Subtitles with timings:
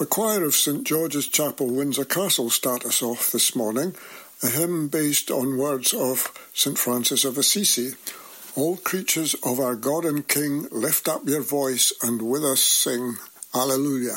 [0.00, 3.94] The choir of St George's Chapel, Windsor Castle, start us off this morning,
[4.42, 7.92] a hymn based on words of St Francis of Assisi.
[8.56, 13.16] All creatures of our God and King, lift up your voice and with us sing,
[13.54, 14.16] Alleluia.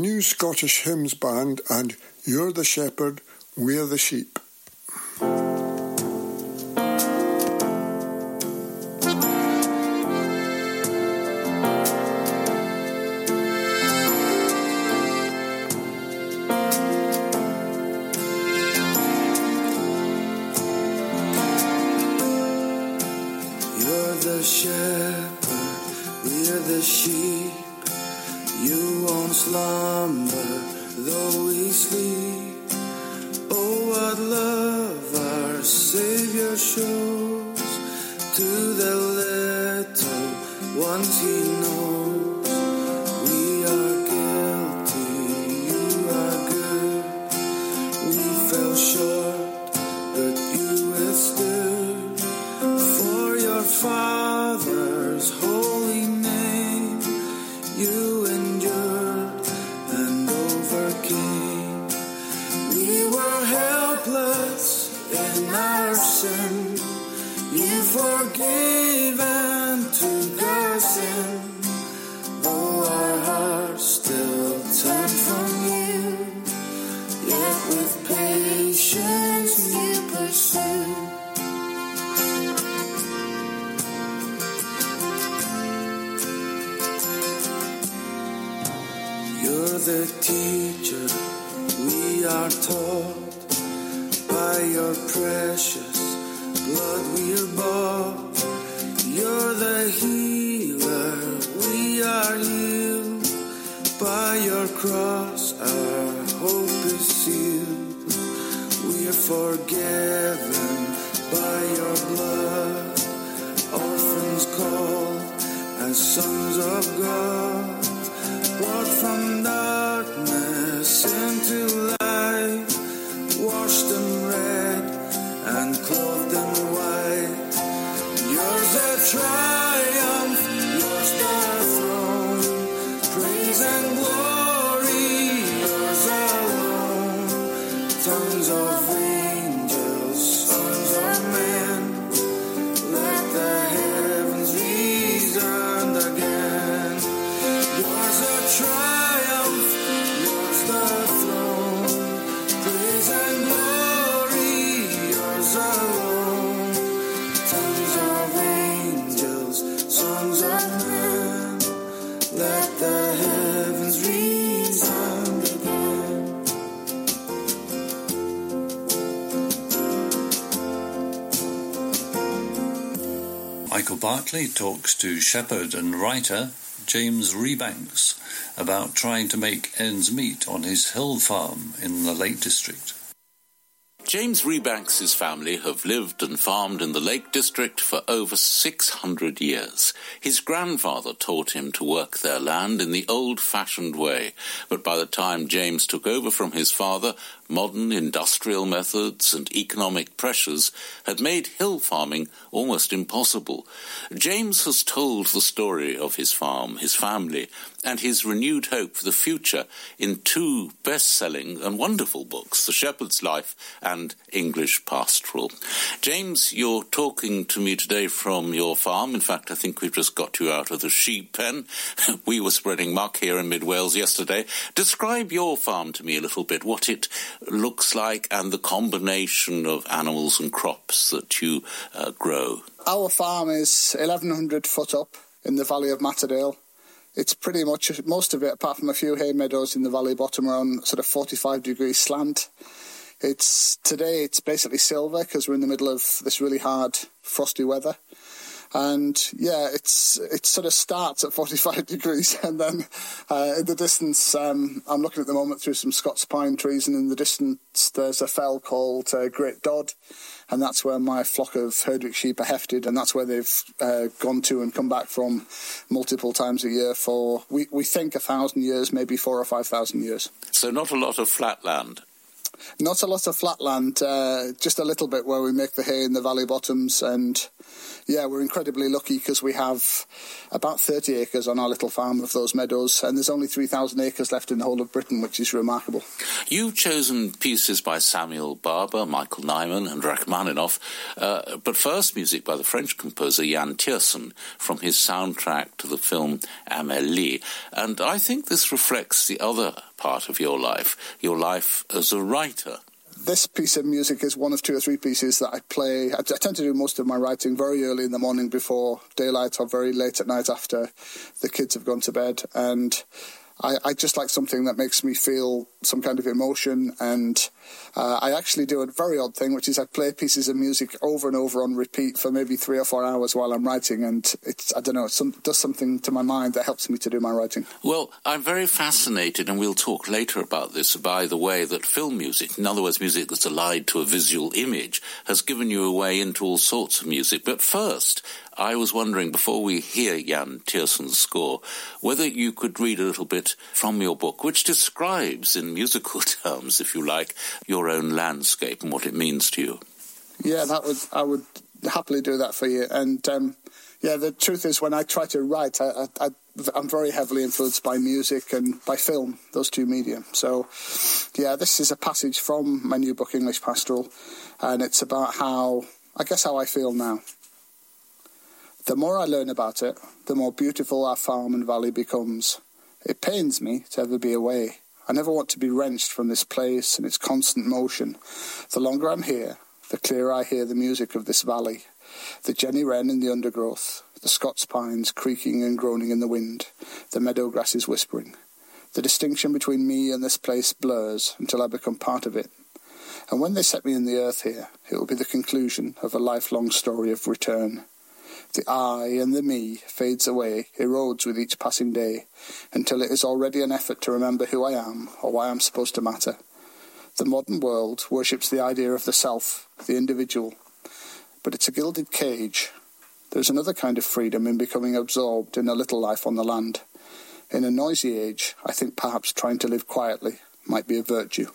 [0.00, 1.94] New Scottish Hymns Band, and
[2.24, 3.20] You're the Shepherd,
[3.54, 4.38] We're the Sheep.
[174.00, 176.52] Bartley talks to shepherd and writer
[176.86, 178.18] James Rebanks
[178.58, 182.94] about trying to make ends meet on his hill farm in the Lake District.
[184.06, 189.92] James Rebanks's family have lived and farmed in the Lake District for over 600 years.
[190.18, 194.32] His grandfather taught him to work their land in the old-fashioned way,
[194.70, 197.14] but by the time James took over from his father,
[197.50, 200.72] modern industrial methods and economic pressures
[201.04, 203.66] had made hill farming almost impossible.
[204.14, 207.48] James has told the story of his farm, his family,
[207.84, 209.64] and his renewed hope for the future
[209.98, 215.50] in two best-selling and wonderful books, The Shepherd's Life and English Pastoral.
[216.02, 219.14] James, you're talking to me today from your farm.
[219.14, 221.66] In fact, I think we've just got you out of the sheep pen.
[222.26, 224.44] we were spreading muck here in Mid Wales yesterday.
[224.74, 227.08] Describe your farm to me a little bit, what it
[227.48, 231.62] looks like and the combination of animals and crops that you
[231.94, 232.62] uh, grow.
[232.86, 236.56] Our farm is 1100 foot up in the valley of Matterdale.
[237.14, 240.14] It's pretty much most of it, apart from a few hay meadows in the valley
[240.14, 242.48] bottom, are on sort of 45 degree slant.
[243.20, 244.22] It's today.
[244.22, 247.96] It's basically silver because we're in the middle of this really hard frosty weather,
[248.72, 252.86] and yeah, it's it sort of starts at 45 degrees, and then
[253.28, 256.86] uh, in the distance, um, I'm looking at the moment through some Scots pine trees,
[256.86, 259.94] and in the distance there's a fell called uh, Great Dodd,
[260.50, 264.06] and that's where my flock of Herdwick sheep are hefted, and that's where they've uh,
[264.20, 265.46] gone to and come back from
[265.88, 269.66] multiple times a year for we we think a thousand years, maybe four or five
[269.66, 270.30] thousand years.
[270.52, 272.02] So not a lot of flat land.
[272.78, 275.82] Not a lot of flat land, uh, just a little bit where we make the
[275.82, 277.02] hay in the valley bottoms.
[277.02, 277.48] And
[278.06, 280.06] yeah, we're incredibly lucky because we have
[280.50, 284.32] about 30 acres on our little farm of those meadows, and there's only 3,000 acres
[284.32, 286.02] left in the whole of Britain, which is remarkable.
[286.48, 290.78] You've chosen pieces by Samuel Barber, Michael Nyman, and Rachmaninoff,
[291.16, 295.98] uh, but first music by the French composer Yann Tiersen from his soundtrack to the
[295.98, 296.40] film
[296.70, 297.42] Amélie.
[297.72, 302.22] And I think this reflects the other part of your life, your life as a
[302.22, 302.78] writer.
[303.22, 306.10] This piece of music is one of two or three pieces that I play.
[306.10, 309.02] I, I tend to do most of my writing very early in the morning before
[309.14, 310.88] daylight or very late at night after
[311.42, 312.42] the kids have gone to bed.
[312.54, 313.04] And
[313.62, 316.92] I, I just like something that makes me feel some kind of emotion.
[317.00, 317.48] And
[317.96, 320.96] uh, I actually do a very odd thing, which is I play pieces of music
[321.02, 324.04] over and over on repeat for maybe three or four hours while I'm writing.
[324.04, 326.98] And it's, I don't know, it some, does something to my mind that helps me
[326.98, 327.66] to do my writing.
[327.82, 332.18] Well, I'm very fascinated, and we'll talk later about this, by the way that film
[332.18, 335.92] music, in other words, music that's allied to a visual image, has given you a
[335.92, 337.44] way into all sorts of music.
[337.44, 338.22] But first,
[338.56, 341.60] I was wondering, before we hear Yann Tiersen's score,
[342.00, 346.80] whether you could read a little bit from your book, which describes, in musical terms,
[346.80, 347.34] if you like,
[347.66, 349.80] your own landscape and what it means to you.
[350.42, 351.44] Yeah, that would I would
[351.88, 352.86] happily do that for you.
[352.90, 353.56] And um,
[354.00, 356.28] yeah, the truth is, when I try to write, I, I,
[356.74, 360.22] I'm very heavily influenced by music and by film, those two media.
[360.32, 360.66] So,
[361.36, 364.08] yeah, this is a passage from my new book, English Pastoral,
[364.60, 365.84] and it's about how
[366.16, 367.20] I guess how I feel now.
[368.90, 372.60] The more I learn about it, the more beautiful our farm and valley becomes.
[373.06, 374.78] It pains me to ever be away.
[375.08, 378.16] I never want to be wrenched from this place and its constant motion.
[378.72, 379.58] The longer I'm here,
[379.90, 381.84] the clearer I hear the music of this valley.
[382.42, 386.66] The jenny wren in the undergrowth, the Scots pines creaking and groaning in the wind,
[387.12, 388.34] the meadow grasses whispering.
[388.94, 392.50] The distinction between me and this place blurs until I become part of it.
[393.30, 396.12] And when they set me in the earth here, it will be the conclusion of
[396.12, 397.84] a lifelong story of return.
[398.52, 402.26] The I and the me fades away, erodes with each passing day,
[402.72, 405.94] until it is already an effort to remember who I am or why I'm supposed
[405.94, 406.36] to matter.
[407.16, 410.54] The modern world worships the idea of the self, the individual,
[411.44, 412.70] but it's a gilded cage.
[413.30, 416.80] There's another kind of freedom in becoming absorbed in a little life on the land.
[417.50, 421.50] In a noisy age, I think perhaps trying to live quietly might be a virtue.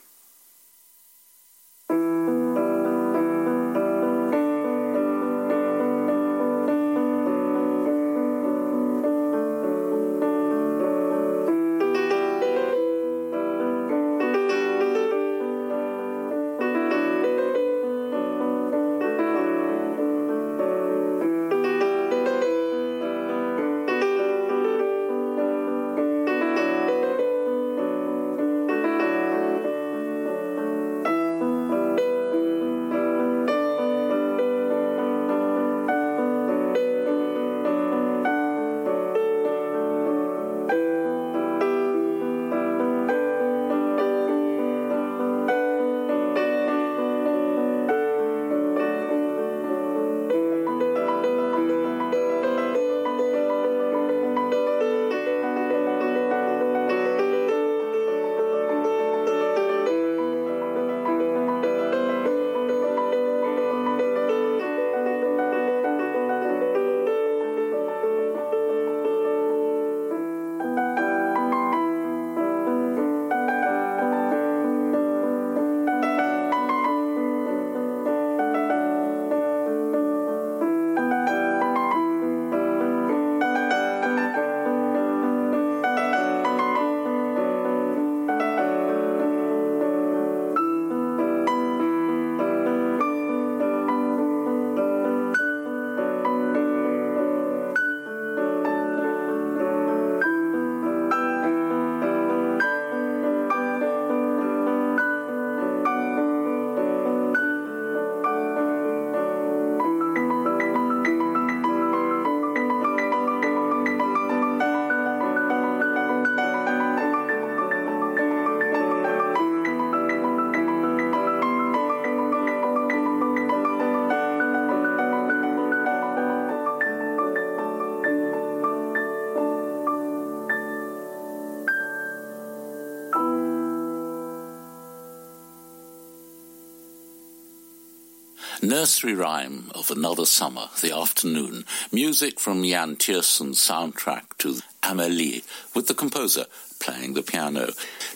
[138.75, 141.63] Nursery rhyme of another summer, the afternoon.
[141.93, 146.43] Music from Yann Tiersen's soundtrack to Amelie, with the composer
[146.81, 147.69] playing the piano.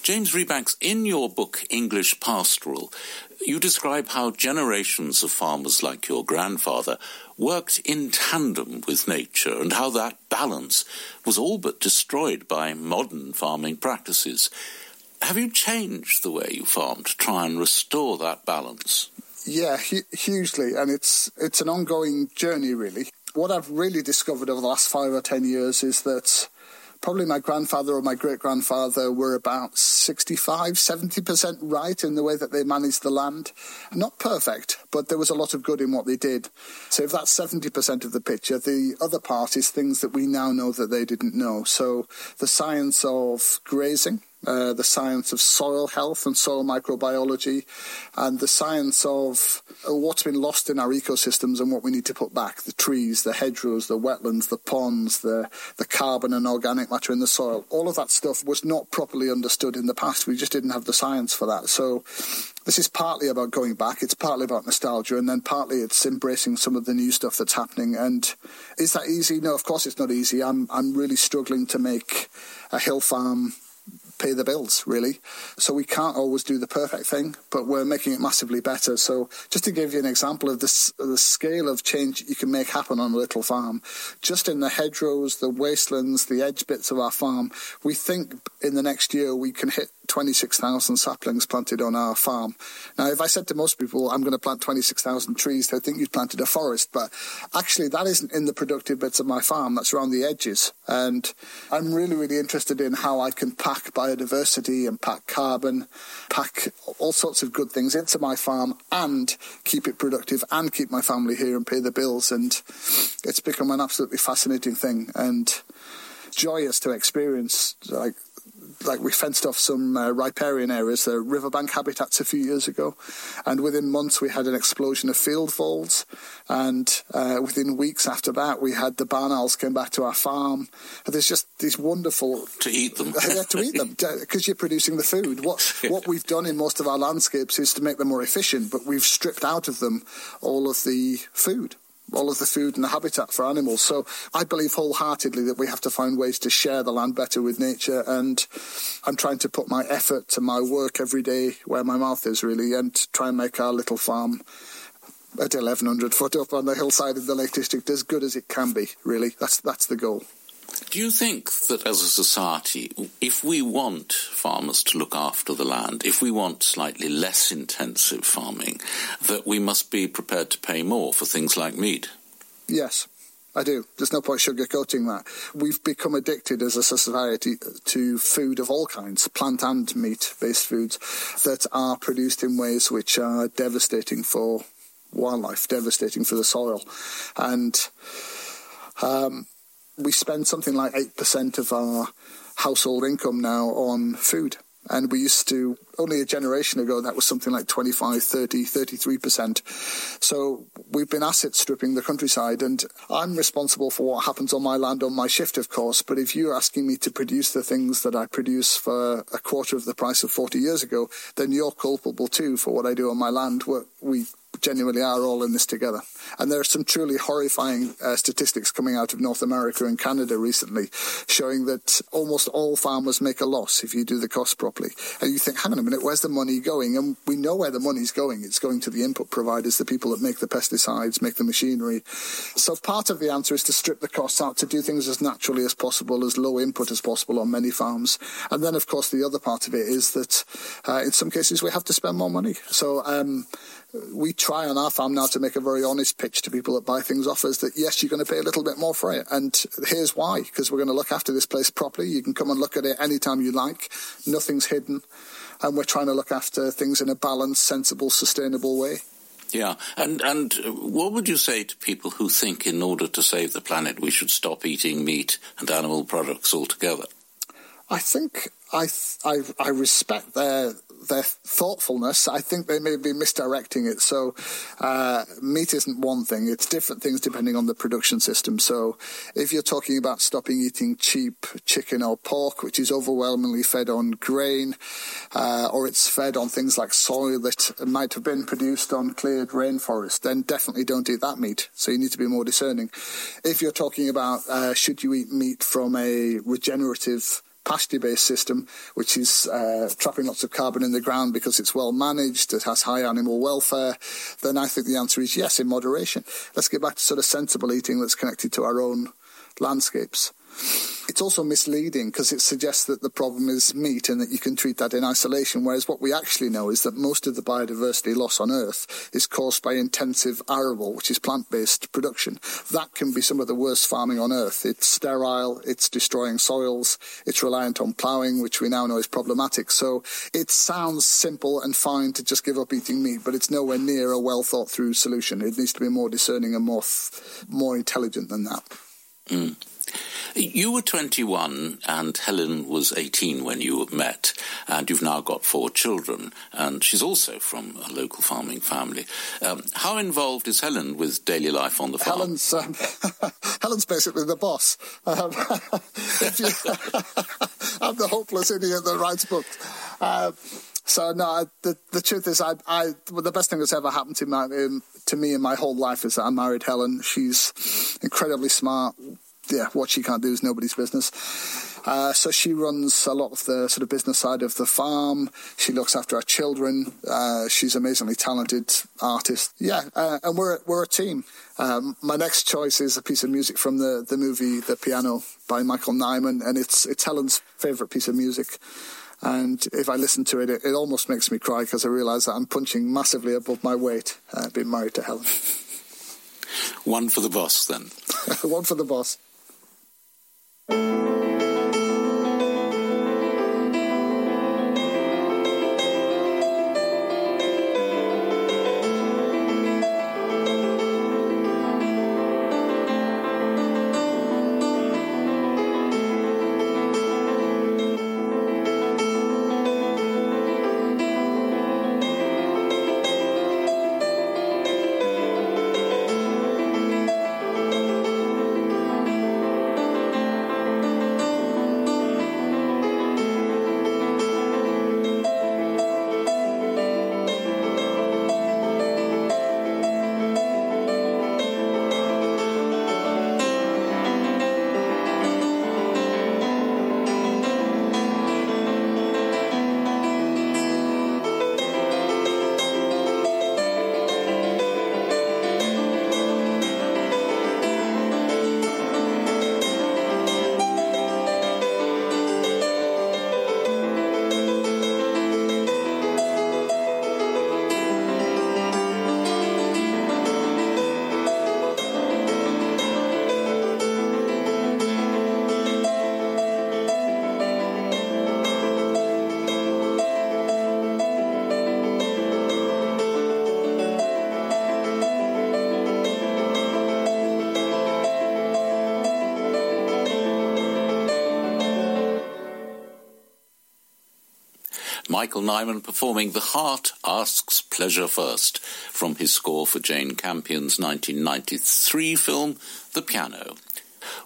[0.04, 2.92] James Rebanks, in your book English Pastoral,
[3.40, 6.98] you describe how generations of farmers like your grandfather
[7.38, 10.84] worked in tandem with nature and how that balance
[11.26, 14.50] was all but destroyed by modern farming practices.
[15.22, 19.10] Have you changed the way you farm to try and restore that balance?
[19.46, 23.10] Yeah, hugely, and it's it's an ongoing journey, really.
[23.34, 26.50] What I've really discovered over the last five or ten years is that
[27.02, 32.36] probably my grandfather or my great grandfather were about 65, 70% right in the way
[32.36, 33.52] that they managed the land.
[33.94, 36.50] Not perfect, but there was a lot of good in what they did.
[36.90, 40.52] So if that's 70% of the picture, the other part is things that we now
[40.52, 41.64] know that they didn't know.
[41.64, 42.08] So
[42.40, 47.66] the science of grazing, uh, the science of soil health and soil microbiology,
[48.16, 52.06] and the science of uh, what's been lost in our ecosystems and what we need
[52.06, 56.48] to put back the trees, the hedgerows, the wetlands, the ponds, the, the carbon and
[56.48, 57.66] organic matter in the soil.
[57.70, 60.28] All of that stuff was not properly understood in the past.
[60.28, 61.68] We just didn't have the science for that.
[61.68, 62.04] So
[62.66, 66.58] this is partly about going back, it's partly about nostalgia, and then partly it's embracing
[66.58, 67.96] some of the new stuff that's happening.
[67.96, 68.34] And
[68.78, 69.42] is that easy?
[69.42, 70.42] No, of course it's not easy.
[70.42, 72.30] I'm, I'm really struggling to make
[72.72, 73.54] a hill farm
[74.20, 75.20] pay the bills, really.
[75.58, 78.98] So we can't always do the perfect thing, but we're making it massively better.
[78.98, 82.52] So just to give you an example of this, the scale of change you can
[82.52, 83.82] make happen on a little farm,
[84.22, 87.52] just in the hedgerows, the wastelands, the edge bits of our farm,
[87.84, 92.56] we think in the next year we can hit 26,000 saplings planted on our farm.
[92.98, 96.00] Now, if I said to most people, I'm going to plant 26,000 trees, they think
[96.00, 96.90] you've planted a forest.
[96.92, 97.12] But
[97.56, 99.76] actually, that isn't in the productive bits of my farm.
[99.76, 100.74] That's around the edges.
[100.88, 101.32] And
[101.72, 105.88] I'm really, really interested in how I can pack biodiversity and pack carbon,
[106.30, 110.92] pack all sorts of good things into my farm and keep it productive and keep
[110.92, 112.32] my family here and pay the bills.
[112.32, 112.62] And
[113.24, 115.12] it's become an absolutely fascinating thing.
[115.16, 115.62] And
[116.32, 118.14] joyous to experience like
[118.86, 122.96] like we fenced off some uh, riparian areas, the riverbank habitats a few years ago,
[123.46, 126.06] and within months we had an explosion of field voles,
[126.48, 130.14] and uh, within weeks after that we had the barn owls came back to our
[130.14, 130.70] farm.
[131.06, 133.96] And there's just these wonderful to eat them, yeah, to eat them.
[134.20, 135.44] Because you're producing the food.
[135.44, 138.72] What what we've done in most of our landscapes is to make them more efficient,
[138.72, 140.04] but we've stripped out of them
[140.42, 141.76] all of the food
[142.14, 143.82] all of the food and the habitat for animals.
[143.82, 147.42] So I believe wholeheartedly that we have to find ways to share the land better
[147.42, 148.04] with nature.
[148.08, 148.46] And
[149.06, 152.44] I'm trying to put my effort to my work every day where my mouth is
[152.44, 154.42] really and try and make our little farm
[155.34, 158.48] at 1100 foot up on the hillside of the Lake District as good as it
[158.48, 159.30] can be, really.
[159.40, 160.24] That's, that's the goal.
[160.90, 165.66] Do you think that as a society, if we want farmers to look after the
[165.66, 168.82] land, if we want slightly less intensive farming,
[169.28, 172.10] that we must be prepared to pay more for things like meat?
[172.68, 173.08] Yes.
[173.56, 173.86] I do.
[173.98, 175.26] There's no point sugarcoating that.
[175.56, 180.68] We've become addicted as a society to food of all kinds, plant and meat based
[180.68, 180.98] foods,
[181.44, 184.64] that are produced in ways which are devastating for
[185.12, 186.84] wildlife, devastating for the soil.
[187.38, 187.76] And
[189.02, 189.48] um,
[190.00, 192.08] we spend something like 8% of our
[192.56, 194.58] household income now on food.
[194.90, 200.24] And we used to, only a generation ago, that was something like 25, 30, 33%.
[200.24, 202.64] So we've been asset stripping the countryside.
[202.64, 206.02] And I'm responsible for what happens on my land on my shift, of course.
[206.02, 209.76] But if you're asking me to produce the things that I produce for a quarter
[209.76, 213.12] of the price of 40 years ago, then you're culpable too for what I do
[213.12, 213.66] on my land.
[214.02, 214.26] We
[214.62, 216.02] genuinely are all in this together.
[216.38, 220.38] And there are some truly horrifying uh, statistics coming out of North America and Canada
[220.38, 220.90] recently
[221.28, 224.90] showing that almost all farmers make a loss if you do the cost properly.
[225.22, 226.98] And you think, hang on a minute, where's the money going?
[226.98, 228.44] And we know where the money's going.
[228.44, 232.02] It's going to the input providers, the people that make the pesticides, make the machinery.
[232.06, 235.22] So part of the answer is to strip the costs out, to do things as
[235.22, 238.20] naturally as possible, as low input as possible on many farms.
[238.52, 240.44] And then, of course, the other part of it is that
[240.88, 242.56] uh, in some cases we have to spend more money.
[242.68, 243.46] So um,
[244.14, 246.86] we try on our farm now to make a very honest pitch to people that
[246.86, 249.12] buy things off us that yes, you're going to pay a little bit more for
[249.12, 249.26] it.
[249.32, 252.08] And here's why, because we're going to look after this place properly.
[252.08, 253.92] You can come and look at it anytime you like.
[254.28, 255.02] Nothing's hidden.
[255.62, 258.98] And we're trying to look after things in a balanced, sensible, sustainable way.
[259.52, 263.54] Yeah, and and what would you say to people who think in order to save
[263.54, 267.06] the planet we should stop eating meat and animal products altogether?
[267.90, 268.88] I think I
[269.26, 270.74] I, I respect their
[271.08, 274.02] their thoughtfulness, I think they may be misdirecting it.
[274.02, 274.36] So,
[274.80, 278.60] uh, meat isn't one thing; it's different things depending on the production system.
[278.60, 278.98] So,
[279.36, 284.12] if you're talking about stopping eating cheap chicken or pork, which is overwhelmingly fed on
[284.12, 284.76] grain,
[285.34, 289.50] uh, or it's fed on things like soil that might have been produced on cleared
[289.50, 291.70] rainforest, then definitely don't eat that meat.
[291.74, 292.90] So, you need to be more discerning.
[293.44, 299.16] If you're talking about uh, should you eat meat from a regenerative pasture-based system, which
[299.16, 302.82] is uh, trapping lots of carbon in the ground because it's well managed, it has
[302.82, 303.96] high animal welfare,
[304.42, 306.24] then I think the answer is yes, in moderation.
[306.56, 309.10] Let's get back to sort of sensible eating that's connected to our own
[309.60, 310.34] landscapes.
[311.10, 314.56] It's also misleading because it suggests that the problem is meat and that you can
[314.56, 318.16] treat that in isolation, whereas what we actually know is that most of the biodiversity
[318.16, 322.40] loss on Earth is caused by intensive arable, which is plant-based production.
[322.72, 324.66] That can be some of the worst farming on Earth.
[324.66, 329.72] It's sterile, it's destroying soils, it's reliant on ploughing, which we now know is problematic.
[329.72, 333.80] So it sounds simple and fine to just give up eating meat, but it's nowhere
[333.80, 335.42] near a well thought through solution.
[335.42, 336.84] It needs to be more discerning and more,
[337.48, 338.64] more intelligent than that.
[339.30, 339.56] Mm.
[340.36, 344.34] You were 21 and Helen was 18 when you met,
[344.68, 349.06] and you've now got four children, and she's also from a local farming family.
[349.42, 352.20] Um, how involved is Helen with daily life on the farm?
[352.20, 352.76] Helen's, um,
[353.62, 354.78] Helen's basically the boss.
[355.06, 355.32] Um,
[356.38, 356.48] you,
[357.82, 359.58] I'm the hopeless idiot that writes books.
[360.02, 360.32] Uh,
[360.90, 364.16] so no, the the truth is, I, I well, the best thing that's ever happened
[364.18, 367.02] to my um, to me in my whole life is that I married Helen.
[367.04, 368.96] She's incredibly smart,
[369.50, 371.12] yeah, what she can't do is nobody's business.
[371.86, 375.30] Uh, so she runs a lot of the sort of business side of the farm.
[375.58, 376.92] She looks after our children.
[377.08, 379.54] Uh, she's amazingly talented artist.
[379.60, 381.24] Yeah, uh, and we're we're a team.
[381.58, 385.24] Um, my next choice is a piece of music from the the movie The Piano
[385.48, 388.60] by Michael Nyman, and it's it's Helen's favorite piece of music.
[389.22, 392.26] And if I listen to it, it, it almost makes me cry because I realise
[392.26, 395.26] that I'm punching massively above my weight uh, being married to Helen.
[396.86, 397.90] One for the boss, then.
[398.50, 399.18] One for the boss.
[400.70, 401.29] Música
[495.20, 502.16] Michael Nyman performing The Heart Asks Pleasure First from his score for Jane Campion's 1993
[502.16, 502.56] film,
[502.94, 503.56] The Piano.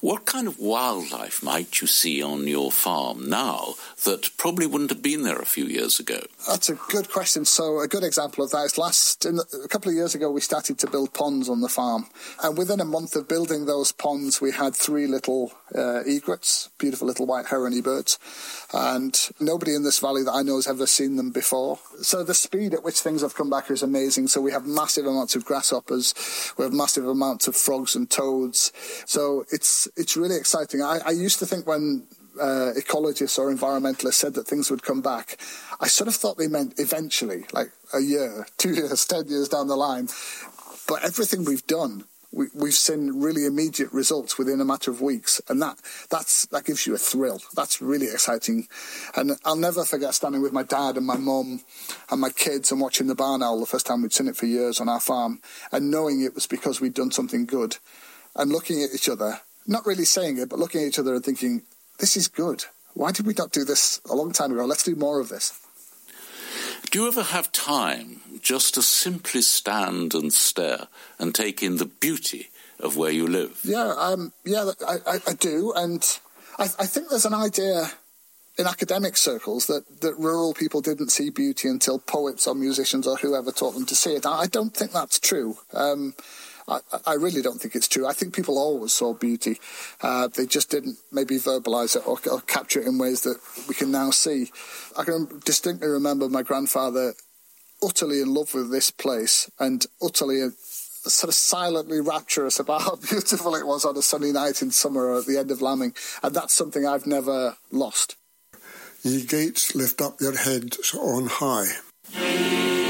[0.02, 5.02] What kind of wildlife might you see on your farm now that probably wouldn't have
[5.02, 6.22] been there a few years ago?
[6.48, 7.46] That's a good question.
[7.46, 10.78] So a good example of that is last a couple of years ago we started
[10.80, 12.08] to build ponds on the farm,
[12.44, 17.08] and within a month of building those ponds, we had three little uh, egrets, beautiful
[17.08, 18.20] little white herony birds,
[18.74, 21.80] and nobody in this valley that I know has ever seen them before.
[22.02, 24.28] So the speed at which things have come back is amazing.
[24.28, 26.14] So we have massive amounts of grasshoppers,
[26.58, 28.72] we have massive amounts of frogs and toads.
[29.06, 30.82] So it's it's really exciting.
[30.82, 32.04] I, I used to think when
[32.40, 35.38] uh, ecologists or environmentalists said that things would come back,
[35.80, 39.68] I sort of thought they meant eventually, like a year, two years, ten years down
[39.68, 40.10] the line.
[40.88, 45.40] But everything we've done, we, have seen really immediate results within a matter of weeks,
[45.48, 45.78] and that
[46.10, 47.42] that's that gives you a thrill.
[47.56, 48.68] That's really exciting,
[49.16, 51.62] and I'll never forget standing with my dad and my mum
[52.10, 54.48] and my kids and watching the barn owl the first time we'd seen it for
[54.48, 55.42] years on our farm,
[55.72, 57.78] and knowing it was because we'd done something good,
[58.36, 61.24] and looking at each other, not really saying it, but looking at each other and
[61.24, 61.62] thinking,
[62.00, 62.66] this is good.
[62.94, 64.66] Why did we not do this a long time ago?
[64.66, 65.60] Let's do more of this.
[66.92, 71.86] Do you ever have time just to simply stand and stare and take in the
[71.86, 73.62] beauty of where you live?
[73.64, 76.20] Yeah, um, yeah, I, I, I, do, and
[76.60, 77.92] I, I, think there's an idea
[78.58, 83.18] in academic circles that, that rural people didn't see beauty until poets or musicians or
[83.18, 84.26] whoever taught them to see it.
[84.26, 85.58] I don't think that's true.
[85.74, 86.14] Um,
[86.68, 88.08] I, I, really don't think it's true.
[88.08, 89.60] I think people always saw beauty.
[90.02, 93.76] Uh, they just didn't maybe verbalise it or, or, capture it in ways that we
[93.76, 94.52] can now see.
[94.98, 97.14] I can distinctly remember my grandfather
[97.84, 100.50] utterly in love with this place and utterly uh,
[101.10, 105.18] sort of silently rapturous about how beautiful it was on a sunny night in summer
[105.18, 105.94] at the end of lambing.
[106.22, 108.16] And that's something I've never lost.
[109.04, 112.83] Ye gates, lift up your heads on high.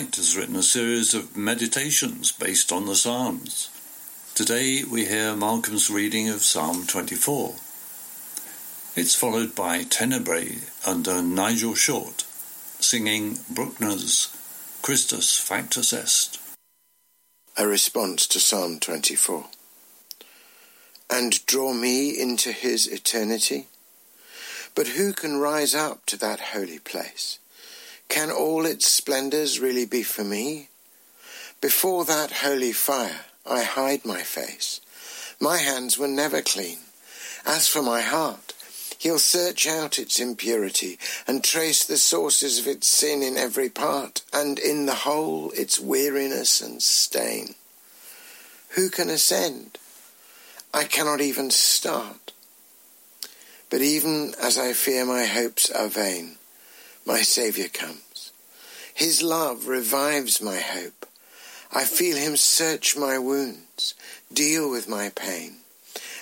[0.00, 3.68] Has written a series of meditations based on the Psalms.
[4.34, 7.54] Today we hear Malcolm's reading of Psalm 24.
[8.96, 12.22] It's followed by Tenebrae under Nigel Short,
[12.80, 14.34] singing Bruckner's
[14.80, 16.38] Christus Factus Est.
[17.58, 19.48] A response to Psalm 24.
[21.10, 23.66] And draw me into his eternity?
[24.74, 27.38] But who can rise up to that holy place?
[28.10, 30.68] Can all its splendours really be for me?
[31.60, 34.80] Before that holy fire, I hide my face.
[35.40, 36.78] My hands were never clean.
[37.46, 38.52] As for my heart,
[38.98, 44.22] he'll search out its impurity and trace the sources of its sin in every part,
[44.32, 47.54] and in the whole its weariness and stain.
[48.70, 49.78] Who can ascend?
[50.74, 52.32] I cannot even start.
[53.70, 56.38] But even as I fear my hopes are vain,
[57.06, 58.32] my Saviour comes.
[58.94, 61.06] His love revives my hope.
[61.72, 63.94] I feel him search my wounds,
[64.32, 65.58] deal with my pain,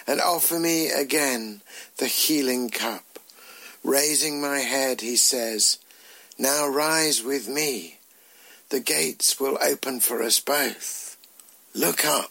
[0.07, 1.63] and offer me again
[1.97, 3.19] the healing cup.
[3.83, 5.79] Raising my head, he says,
[6.39, 7.99] Now rise with me.
[8.69, 11.17] The gates will open for us both.
[11.75, 12.31] Look up.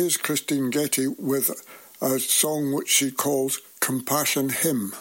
[0.00, 1.50] Here's Kristyn Getty with
[2.00, 4.94] a song which she calls Compassion Hymn.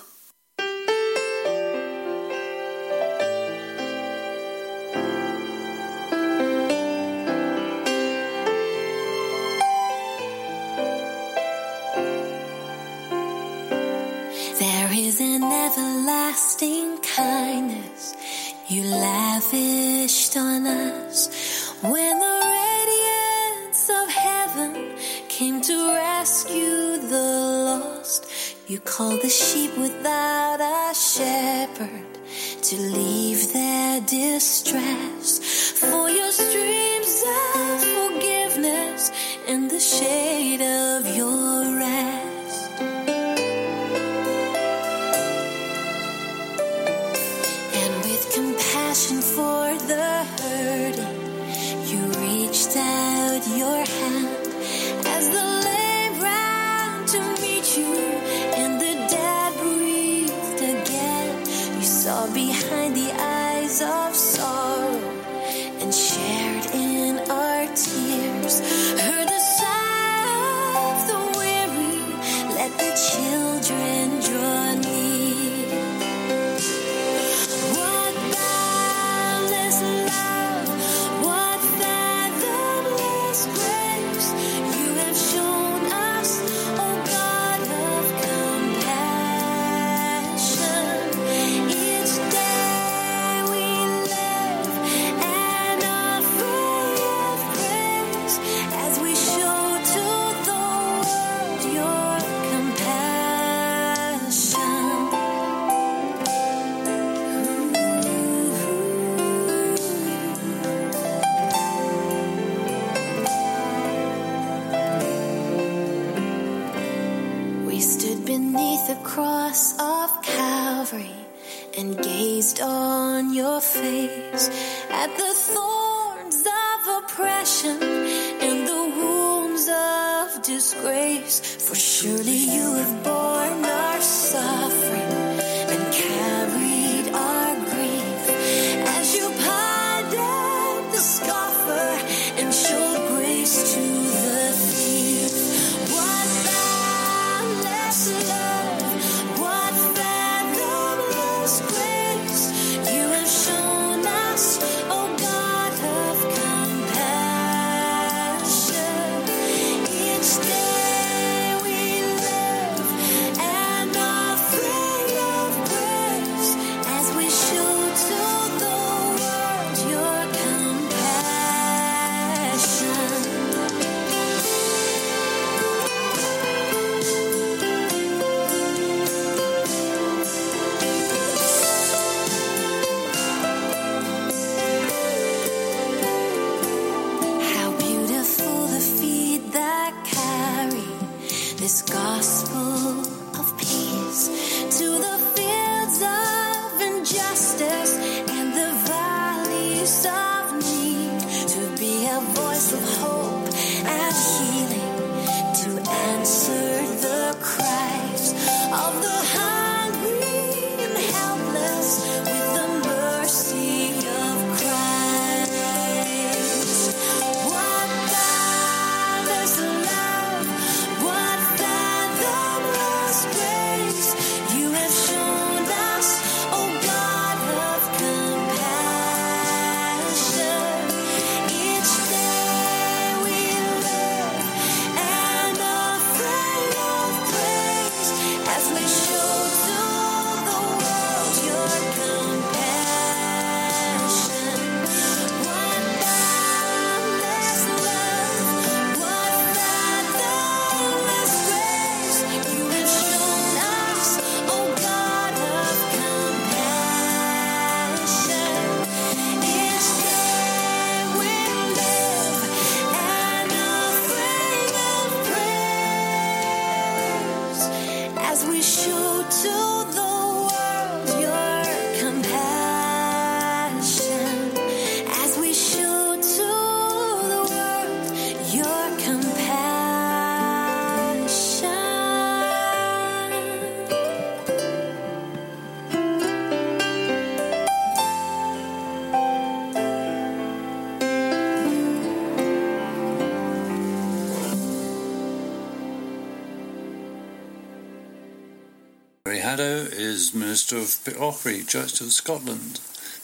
[300.49, 302.79] Minister of Pitlochry, Church of Scotland.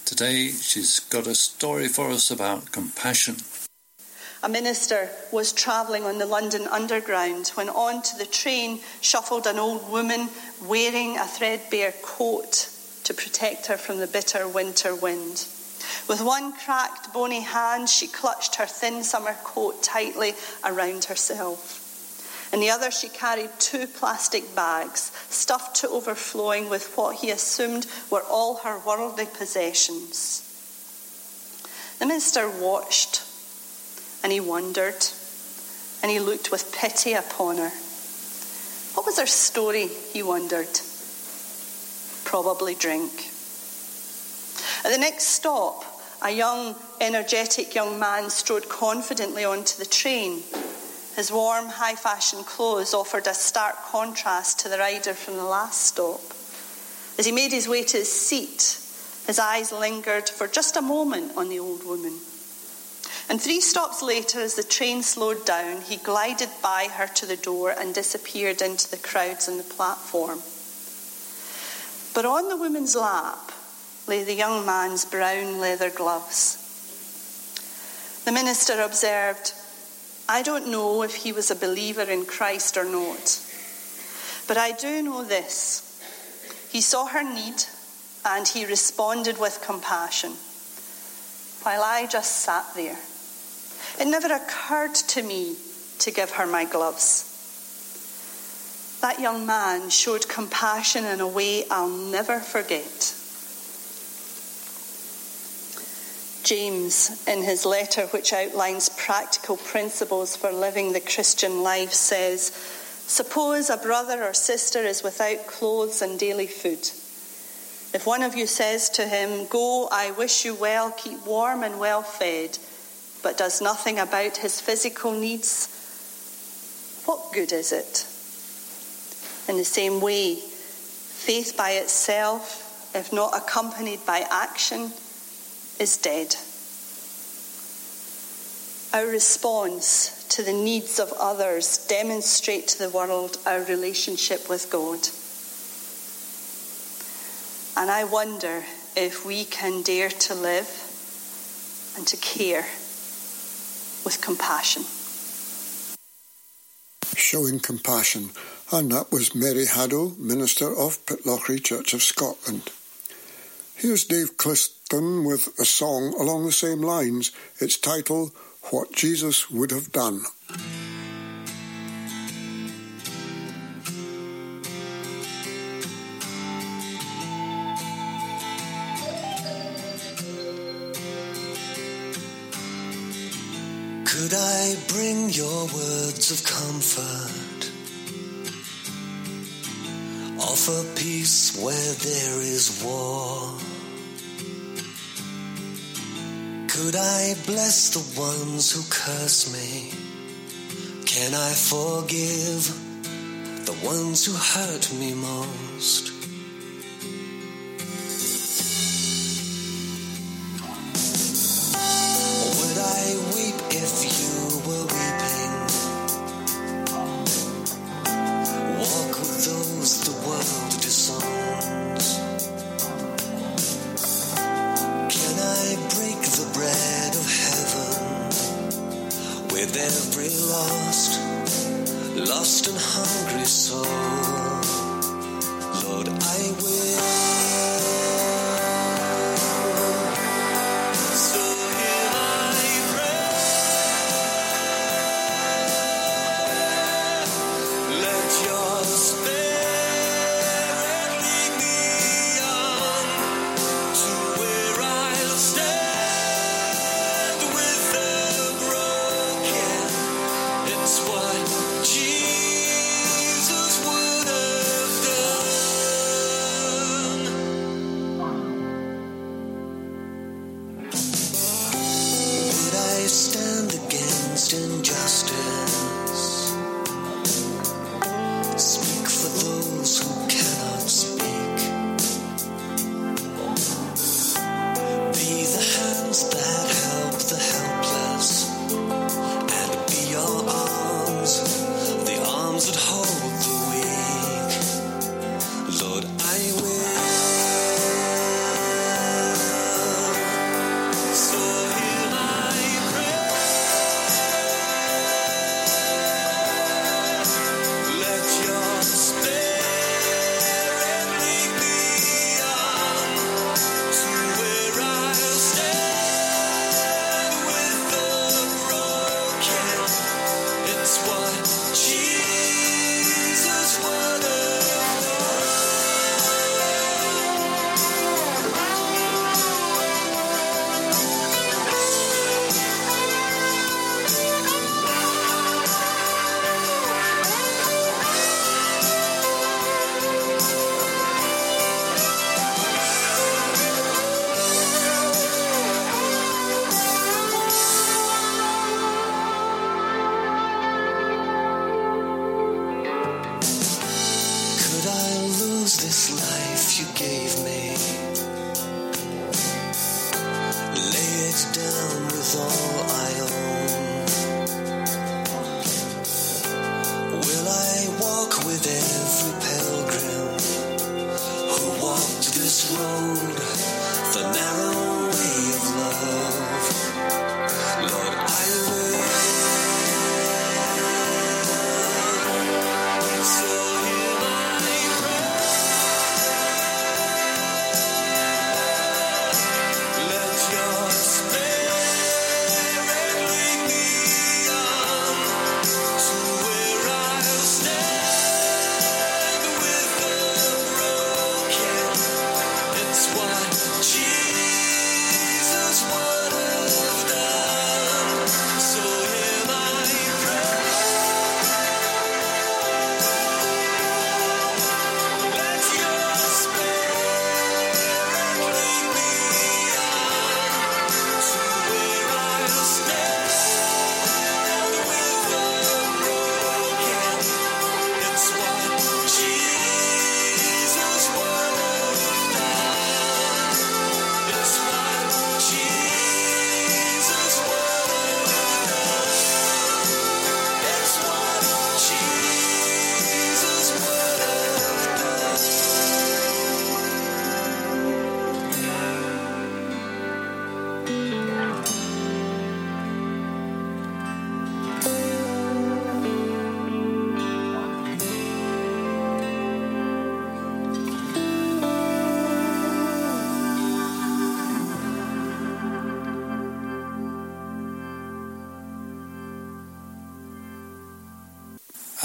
[0.05, 3.37] Today she's got a story for us about compassion.
[4.43, 9.91] A minister was travelling on the London Underground when onto the train shuffled an old
[9.91, 10.29] woman
[10.67, 12.69] wearing a threadbare coat
[13.05, 15.47] to protect her from the bitter winter wind.
[16.07, 21.84] With one cracked, bony hand, she clutched her thin summer coat tightly around herself.
[22.53, 27.87] In the other, she carried two plastic bags stuffed to overflowing with what he assumed
[28.09, 30.41] were all her worldly possessions.
[31.99, 33.23] The minister watched
[34.23, 35.05] and he wondered
[36.01, 37.71] and he looked with pity upon her.
[38.93, 40.79] What was her story, he wondered?
[42.23, 43.11] Probably drink.
[44.83, 45.83] At the next stop,
[46.21, 50.43] a young, energetic young man strode confidently onto the train.
[51.15, 55.81] His warm, high fashion clothes offered a stark contrast to the rider from the last
[55.81, 56.19] stop.
[57.17, 58.81] As he made his way to his seat,
[59.25, 62.19] his eyes lingered for just a moment on the old woman.
[63.29, 67.37] And three stops later, as the train slowed down, he glided by her to the
[67.37, 70.39] door and disappeared into the crowds on the platform.
[72.13, 73.51] But on the woman's lap
[74.05, 76.61] lay the young man's brown leather gloves.
[78.25, 79.53] The minister observed,
[80.27, 83.39] I don't know if he was a believer in Christ or not,
[84.47, 85.81] but I do know this.
[86.71, 87.63] He saw her need
[88.25, 90.31] and he responded with compassion,
[91.61, 92.97] while I just sat there.
[93.99, 95.55] It never occurred to me
[95.99, 97.31] to give her my gloves.
[99.01, 103.14] That young man showed compassion in a way I'll never forget.
[106.45, 112.51] James, in his letter which outlines practical principles for living the Christian life, says
[113.07, 116.87] Suppose a brother or sister is without clothes and daily food.
[117.95, 121.79] If one of you says to him, Go, I wish you well, keep warm and
[121.79, 122.59] well fed,
[123.23, 125.71] but does nothing about his physical needs,
[127.05, 128.05] what good is it?
[129.49, 134.91] In the same way, faith by itself, if not accompanied by action,
[135.79, 136.35] is dead.
[138.93, 144.99] Our response to the needs of others demonstrate to the world our relationship with God.
[147.77, 148.63] And I wonder
[148.95, 150.69] if we can dare to live
[151.97, 152.65] and to care
[154.05, 154.83] with compassion.
[157.17, 158.29] Showing compassion,
[158.71, 162.71] and that was Mary Haddow, Minister of Pitlochry Church of Scotland.
[163.77, 167.33] Here's Dave Clifton with a song along the same lines.
[167.59, 168.33] Its title,
[168.71, 170.21] What Jesus Would Have Done.
[184.05, 187.54] Could I bring your words of comfort
[190.53, 193.57] for peace where there is war?
[196.67, 199.91] Could I bless the ones who curse me?
[201.05, 202.67] Can I forgive
[203.65, 206.14] the ones who hurt me most?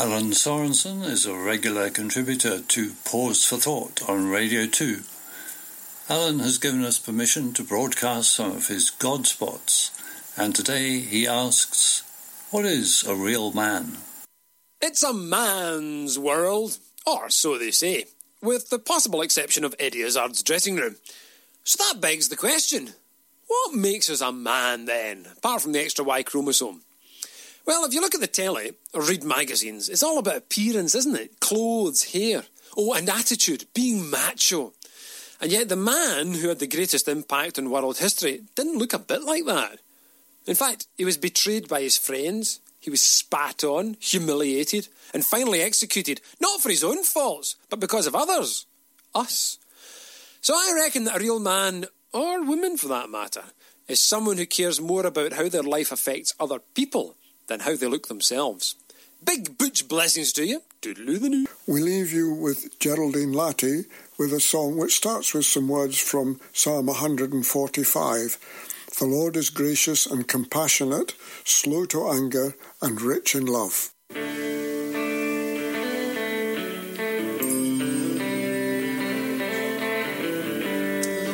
[0.01, 5.03] Alan Sorensen is a regular contributor to Pause for Thought on Radio 2.
[6.09, 9.91] Alan has given us permission to broadcast some of his God spots,
[10.39, 12.03] and today he asks,
[12.51, 13.99] What is a real man?
[14.81, 18.07] It's a man's world, or so they say.
[18.41, 20.09] with the possible exception of Eddie
[20.45, 20.97] dressing room.
[21.63, 22.95] So that begs the question
[23.49, 26.81] what makes us a man then, apart from the extra Y chromosome?
[27.67, 31.17] Well, if you look at the telly or read magazines, it's all about appearance, isn't
[31.17, 31.41] it?
[31.41, 32.45] Clothes, hair.
[32.77, 34.73] Oh, and attitude, being macho.
[35.41, 38.99] And yet the man who had the greatest impact on world history didn't look a
[38.99, 39.79] bit like that.
[40.47, 45.61] In fact, he was betrayed by his friends, he was spat on, humiliated, and finally
[45.61, 48.67] executed, not for his own faults, but because of others.
[49.15, 49.59] Us.
[50.41, 53.45] So I reckon that a real man, or woman for that matter,
[53.87, 57.17] is someone who cares more about how their life affects other people
[57.51, 58.77] than how they look themselves.
[59.23, 60.63] Big butch blessings to you.
[60.81, 61.47] Doodaloo the new.
[61.67, 63.87] We leave you with Geraldine Latty
[64.19, 68.39] with a song which starts with some words from Psalm 145.
[68.99, 73.91] The Lord is gracious and compassionate, slow to anger, and rich in love.
[74.09, 74.21] The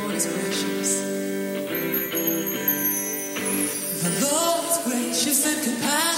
[0.01, 1.16] Lord is gracious.
[4.97, 6.16] Lord is gracious